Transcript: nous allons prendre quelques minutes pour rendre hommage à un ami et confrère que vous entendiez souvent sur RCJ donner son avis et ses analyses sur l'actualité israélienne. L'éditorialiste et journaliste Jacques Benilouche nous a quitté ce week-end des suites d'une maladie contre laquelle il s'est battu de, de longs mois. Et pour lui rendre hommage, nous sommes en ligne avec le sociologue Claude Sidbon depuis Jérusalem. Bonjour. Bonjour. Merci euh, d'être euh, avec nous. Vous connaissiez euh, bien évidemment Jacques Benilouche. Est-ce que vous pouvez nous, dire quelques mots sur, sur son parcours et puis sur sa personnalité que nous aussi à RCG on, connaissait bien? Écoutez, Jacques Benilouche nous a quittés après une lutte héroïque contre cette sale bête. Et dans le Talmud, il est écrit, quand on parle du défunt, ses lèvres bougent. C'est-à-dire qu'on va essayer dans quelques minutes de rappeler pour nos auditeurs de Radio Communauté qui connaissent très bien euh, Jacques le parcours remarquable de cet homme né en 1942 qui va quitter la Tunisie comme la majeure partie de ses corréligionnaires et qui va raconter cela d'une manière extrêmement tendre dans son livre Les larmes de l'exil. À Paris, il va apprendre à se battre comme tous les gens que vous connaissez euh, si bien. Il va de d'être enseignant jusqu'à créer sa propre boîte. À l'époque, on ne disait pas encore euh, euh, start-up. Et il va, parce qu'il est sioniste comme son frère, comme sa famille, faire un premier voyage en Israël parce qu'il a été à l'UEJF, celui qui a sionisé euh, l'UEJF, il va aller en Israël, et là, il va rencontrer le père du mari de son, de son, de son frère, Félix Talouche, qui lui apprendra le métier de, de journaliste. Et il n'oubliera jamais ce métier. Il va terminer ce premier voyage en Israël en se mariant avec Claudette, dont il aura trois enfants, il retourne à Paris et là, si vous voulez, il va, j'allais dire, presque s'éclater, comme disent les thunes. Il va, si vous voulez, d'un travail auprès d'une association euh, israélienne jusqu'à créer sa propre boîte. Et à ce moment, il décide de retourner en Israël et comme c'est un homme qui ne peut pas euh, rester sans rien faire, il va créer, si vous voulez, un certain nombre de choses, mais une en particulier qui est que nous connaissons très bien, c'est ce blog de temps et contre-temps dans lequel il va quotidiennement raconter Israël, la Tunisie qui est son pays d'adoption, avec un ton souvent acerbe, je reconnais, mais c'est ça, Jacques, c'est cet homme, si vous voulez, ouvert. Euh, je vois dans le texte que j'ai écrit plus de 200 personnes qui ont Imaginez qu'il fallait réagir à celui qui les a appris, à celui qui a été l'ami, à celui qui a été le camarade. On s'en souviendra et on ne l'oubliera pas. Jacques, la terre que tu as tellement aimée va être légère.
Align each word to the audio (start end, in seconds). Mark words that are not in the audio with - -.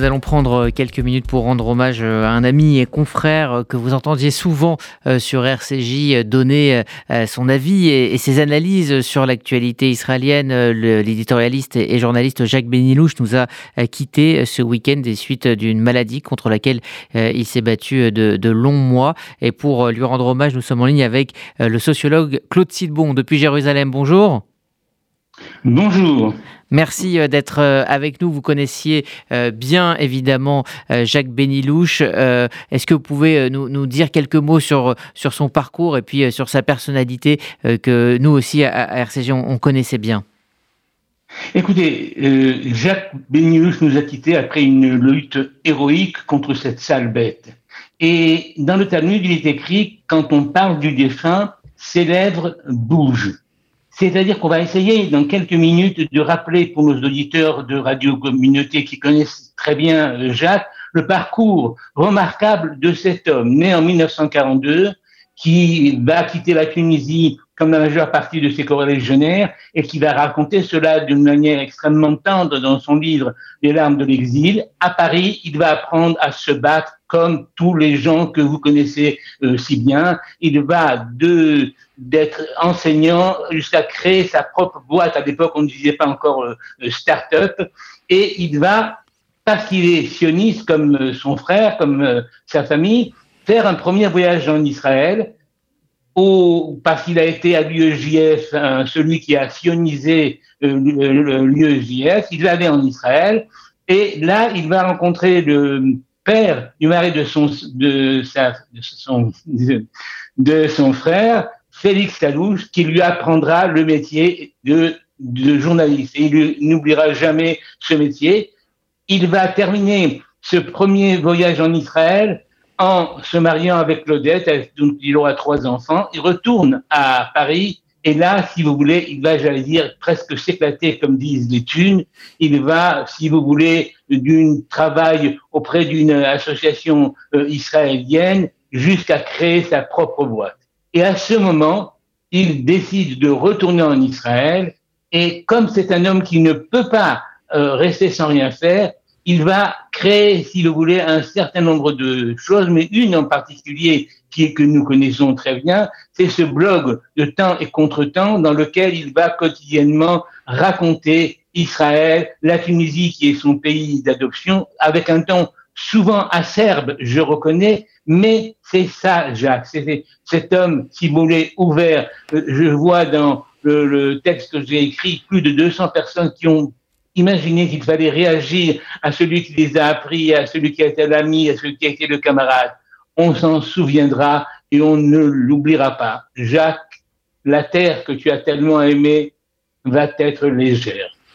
nous 0.00 0.06
allons 0.06 0.20
prendre 0.20 0.70
quelques 0.70 1.00
minutes 1.00 1.26
pour 1.26 1.42
rendre 1.42 1.66
hommage 1.66 2.02
à 2.02 2.30
un 2.30 2.42
ami 2.42 2.78
et 2.78 2.86
confrère 2.86 3.64
que 3.68 3.76
vous 3.76 3.92
entendiez 3.92 4.30
souvent 4.30 4.78
sur 5.18 5.44
RCJ 5.44 6.24
donner 6.24 6.84
son 7.26 7.50
avis 7.50 7.90
et 7.90 8.16
ses 8.16 8.40
analyses 8.40 9.02
sur 9.02 9.26
l'actualité 9.26 9.90
israélienne. 9.90 10.70
L'éditorialiste 10.70 11.76
et 11.76 11.98
journaliste 11.98 12.46
Jacques 12.46 12.68
Benilouche 12.68 13.20
nous 13.20 13.36
a 13.36 13.46
quitté 13.88 14.46
ce 14.46 14.62
week-end 14.62 14.96
des 14.96 15.16
suites 15.16 15.46
d'une 15.46 15.80
maladie 15.80 16.22
contre 16.22 16.48
laquelle 16.48 16.80
il 17.14 17.44
s'est 17.44 17.60
battu 17.60 18.10
de, 18.10 18.38
de 18.38 18.50
longs 18.50 18.72
mois. 18.72 19.14
Et 19.42 19.52
pour 19.52 19.88
lui 19.88 20.02
rendre 20.02 20.24
hommage, 20.24 20.54
nous 20.54 20.62
sommes 20.62 20.80
en 20.80 20.86
ligne 20.86 21.02
avec 21.02 21.32
le 21.58 21.78
sociologue 21.78 22.40
Claude 22.48 22.72
Sidbon 22.72 23.12
depuis 23.12 23.36
Jérusalem. 23.36 23.90
Bonjour. 23.90 24.49
Bonjour. 25.64 26.34
Merci 26.70 27.18
euh, 27.18 27.28
d'être 27.28 27.58
euh, 27.58 27.84
avec 27.86 28.20
nous. 28.20 28.30
Vous 28.30 28.42
connaissiez 28.42 29.04
euh, 29.32 29.50
bien 29.50 29.96
évidemment 29.96 30.64
Jacques 31.04 31.28
Benilouche. 31.28 32.00
Est-ce 32.00 32.86
que 32.86 32.94
vous 32.94 33.00
pouvez 33.00 33.50
nous, 33.50 33.86
dire 33.86 34.10
quelques 34.10 34.36
mots 34.36 34.60
sur, 34.60 34.94
sur 35.14 35.32
son 35.32 35.48
parcours 35.48 35.96
et 35.96 36.02
puis 36.02 36.30
sur 36.32 36.48
sa 36.48 36.62
personnalité 36.62 37.40
que 37.62 38.18
nous 38.20 38.30
aussi 38.30 38.64
à 38.64 38.98
RCG 38.98 39.32
on, 39.32 39.58
connaissait 39.58 39.98
bien? 39.98 40.24
Écoutez, 41.54 42.14
Jacques 42.72 43.12
Benilouche 43.28 43.80
nous 43.80 43.96
a 43.96 44.02
quittés 44.02 44.36
après 44.36 44.62
une 44.62 44.96
lutte 44.96 45.38
héroïque 45.64 46.24
contre 46.26 46.54
cette 46.54 46.80
sale 46.80 47.12
bête. 47.12 47.56
Et 48.00 48.54
dans 48.56 48.76
le 48.76 48.88
Talmud, 48.88 49.24
il 49.24 49.32
est 49.32 49.46
écrit, 49.46 50.00
quand 50.06 50.32
on 50.32 50.44
parle 50.44 50.80
du 50.80 50.92
défunt, 50.92 51.54
ses 51.76 52.04
lèvres 52.04 52.56
bougent. 52.68 53.40
C'est-à-dire 53.90 54.38
qu'on 54.38 54.48
va 54.48 54.60
essayer 54.60 55.08
dans 55.08 55.24
quelques 55.24 55.52
minutes 55.52 56.12
de 56.12 56.20
rappeler 56.20 56.66
pour 56.66 56.84
nos 56.84 56.96
auditeurs 56.96 57.64
de 57.64 57.76
Radio 57.76 58.16
Communauté 58.16 58.84
qui 58.84 58.98
connaissent 58.98 59.52
très 59.56 59.74
bien 59.74 60.12
euh, 60.12 60.32
Jacques 60.32 60.68
le 60.92 61.06
parcours 61.06 61.76
remarquable 61.94 62.78
de 62.78 62.92
cet 62.92 63.28
homme 63.28 63.54
né 63.54 63.74
en 63.74 63.82
1942 63.82 64.92
qui 65.40 65.98
va 66.04 66.24
quitter 66.24 66.52
la 66.52 66.66
Tunisie 66.66 67.38
comme 67.56 67.70
la 67.72 67.78
majeure 67.78 68.10
partie 68.10 68.42
de 68.42 68.50
ses 68.50 68.64
corréligionnaires 68.64 69.52
et 69.74 69.82
qui 69.82 69.98
va 69.98 70.12
raconter 70.12 70.62
cela 70.62 71.00
d'une 71.00 71.22
manière 71.22 71.60
extrêmement 71.60 72.16
tendre 72.16 72.58
dans 72.58 72.78
son 72.78 72.96
livre 72.96 73.34
Les 73.62 73.72
larmes 73.72 73.96
de 73.96 74.04
l'exil. 74.04 74.66
À 74.80 74.90
Paris, 74.90 75.40
il 75.44 75.56
va 75.56 75.72
apprendre 75.72 76.16
à 76.20 76.32
se 76.32 76.52
battre 76.52 76.92
comme 77.06 77.46
tous 77.56 77.74
les 77.74 77.96
gens 77.96 78.26
que 78.26 78.42
vous 78.42 78.58
connaissez 78.58 79.18
euh, 79.42 79.56
si 79.56 79.78
bien. 79.78 80.18
Il 80.40 80.60
va 80.62 81.06
de 81.14 81.72
d'être 81.96 82.42
enseignant 82.60 83.36
jusqu'à 83.50 83.82
créer 83.82 84.24
sa 84.24 84.42
propre 84.42 84.82
boîte. 84.88 85.16
À 85.16 85.20
l'époque, 85.20 85.52
on 85.54 85.62
ne 85.62 85.68
disait 85.68 85.94
pas 85.94 86.06
encore 86.06 86.44
euh, 86.44 86.54
euh, 86.82 86.90
start-up. 86.90 87.60
Et 88.08 88.42
il 88.42 88.58
va, 88.58 89.00
parce 89.44 89.66
qu'il 89.66 89.86
est 89.90 90.06
sioniste 90.06 90.66
comme 90.66 91.14
son 91.14 91.36
frère, 91.36 91.76
comme 91.78 92.24
sa 92.46 92.64
famille, 92.64 93.12
faire 93.44 93.66
un 93.66 93.74
premier 93.74 94.06
voyage 94.08 94.48
en 94.48 94.64
Israël 94.64 95.34
parce 96.82 97.04
qu'il 97.04 97.18
a 97.18 97.24
été 97.24 97.56
à 97.56 97.62
l'UEJF, 97.62 98.50
celui 98.86 99.20
qui 99.20 99.36
a 99.36 99.48
sionisé 99.48 100.40
euh, 100.62 101.42
l'UEJF, 101.42 102.26
il 102.30 102.42
va 102.42 102.52
aller 102.52 102.68
en 102.68 102.84
Israël, 102.84 103.46
et 103.88 104.18
là, 104.20 104.50
il 104.54 104.68
va 104.68 104.86
rencontrer 104.86 105.40
le 105.42 105.96
père 106.24 106.72
du 106.80 106.86
mari 106.86 107.12
de 107.12 107.24
son, 107.24 107.50
de 107.74 108.22
son, 108.82 109.32
de 110.36 110.66
son 110.68 110.92
frère, 110.92 111.48
Félix 111.70 112.18
Talouche, 112.18 112.70
qui 112.70 112.84
lui 112.84 113.00
apprendra 113.00 113.66
le 113.66 113.84
métier 113.84 114.54
de, 114.64 114.94
de 115.18 115.58
journaliste. 115.58 116.14
Et 116.16 116.26
il 116.26 116.68
n'oubliera 116.68 117.14
jamais 117.14 117.58
ce 117.80 117.94
métier. 117.94 118.50
Il 119.08 119.26
va 119.28 119.48
terminer 119.48 120.22
ce 120.42 120.56
premier 120.58 121.16
voyage 121.16 121.60
en 121.60 121.72
Israël 121.72 122.44
en 122.80 123.22
se 123.22 123.36
mariant 123.36 123.76
avec 123.76 124.04
Claudette, 124.04 124.72
dont 124.76 124.96
il 125.00 125.16
aura 125.16 125.34
trois 125.34 125.66
enfants, 125.66 126.08
il 126.12 126.20
retourne 126.20 126.82
à 126.90 127.30
Paris 127.34 127.82
et 128.02 128.14
là, 128.14 128.46
si 128.54 128.62
vous 128.62 128.76
voulez, 128.76 129.06
il 129.10 129.20
va, 129.20 129.36
j'allais 129.36 129.62
dire, 129.62 129.94
presque 130.00 130.38
s'éclater, 130.38 130.98
comme 130.98 131.18
disent 131.18 131.50
les 131.50 131.64
thunes. 131.64 132.04
Il 132.38 132.62
va, 132.62 133.04
si 133.06 133.28
vous 133.28 133.44
voulez, 133.44 133.92
d'un 134.08 134.60
travail 134.70 135.38
auprès 135.52 135.84
d'une 135.84 136.12
association 136.12 137.14
euh, 137.34 137.46
israélienne 137.48 138.48
jusqu'à 138.72 139.18
créer 139.18 139.64
sa 139.64 139.82
propre 139.82 140.24
boîte. 140.24 140.56
Et 140.94 141.02
à 141.02 141.14
ce 141.14 141.34
moment, 141.34 141.94
il 142.30 142.64
décide 142.64 143.20
de 143.20 143.28
retourner 143.28 143.82
en 143.82 144.00
Israël 144.00 144.74
et 145.12 145.44
comme 145.44 145.68
c'est 145.68 145.92
un 145.92 146.04
homme 146.04 146.22
qui 146.22 146.40
ne 146.40 146.52
peut 146.52 146.88
pas 146.88 147.22
euh, 147.52 147.74
rester 147.74 148.10
sans 148.10 148.28
rien 148.28 148.50
faire, 148.50 148.92
il 149.26 149.42
va 149.42 149.74
créer, 150.00 150.42
si 150.44 150.62
vous 150.62 150.72
voulez, 150.72 150.98
un 150.98 151.22
certain 151.22 151.60
nombre 151.60 151.92
de 151.92 152.34
choses, 152.38 152.70
mais 152.70 152.88
une 152.90 153.14
en 153.14 153.24
particulier 153.24 154.08
qui 154.30 154.44
est 154.44 154.54
que 154.54 154.62
nous 154.62 154.82
connaissons 154.82 155.34
très 155.34 155.60
bien, 155.60 155.90
c'est 156.14 156.30
ce 156.30 156.40
blog 156.42 157.00
de 157.18 157.26
temps 157.26 157.58
et 157.58 157.66
contre-temps 157.66 158.38
dans 158.38 158.54
lequel 158.54 158.94
il 158.94 159.12
va 159.12 159.28
quotidiennement 159.28 160.24
raconter 160.46 161.40
Israël, 161.52 162.30
la 162.40 162.58
Tunisie 162.58 163.12
qui 163.12 163.28
est 163.28 163.34
son 163.34 163.58
pays 163.58 164.02
d'adoption, 164.02 164.66
avec 164.78 165.10
un 165.10 165.20
ton 165.20 165.48
souvent 165.74 166.28
acerbe, 166.28 166.96
je 166.98 167.20
reconnais, 167.20 167.86
mais 168.06 168.56
c'est 168.62 168.86
ça, 168.86 169.34
Jacques, 169.34 169.66
c'est 169.66 170.04
cet 170.24 170.54
homme, 170.54 170.88
si 170.90 171.08
vous 171.08 171.20
voulez, 171.20 171.52
ouvert. 171.58 172.08
Euh, 172.32 172.42
je 172.48 172.70
vois 172.70 173.04
dans 173.04 173.44
le 173.62 174.20
texte 174.20 174.52
que 174.52 174.64
j'ai 174.64 174.82
écrit 174.82 175.22
plus 175.28 175.42
de 175.42 175.50
200 175.50 175.88
personnes 175.88 176.32
qui 176.32 176.48
ont 176.48 176.72
Imaginez 177.16 177.68
qu'il 177.68 177.82
fallait 177.82 178.10
réagir 178.10 178.80
à 179.02 179.10
celui 179.12 179.42
qui 179.42 179.54
les 179.54 179.76
a 179.76 179.88
appris, 179.88 180.34
à 180.34 180.46
celui 180.46 180.72
qui 180.72 180.82
a 180.82 180.86
été 180.86 181.06
l'ami, 181.06 181.50
à 181.50 181.56
celui 181.56 181.76
qui 181.76 181.86
a 181.86 181.90
été 181.90 182.06
le 182.06 182.18
camarade. 182.18 182.72
On 183.16 183.34
s'en 183.34 183.60
souviendra 183.60 184.46
et 184.70 184.80
on 184.80 184.96
ne 184.96 185.18
l'oubliera 185.18 185.96
pas. 185.96 186.24
Jacques, 186.36 187.02
la 187.44 187.64
terre 187.64 188.04
que 188.04 188.12
tu 188.12 188.30
as 188.30 188.38
tellement 188.38 188.80
aimée 188.80 189.34
va 189.84 190.08
être 190.18 190.46
légère. 190.46 191.10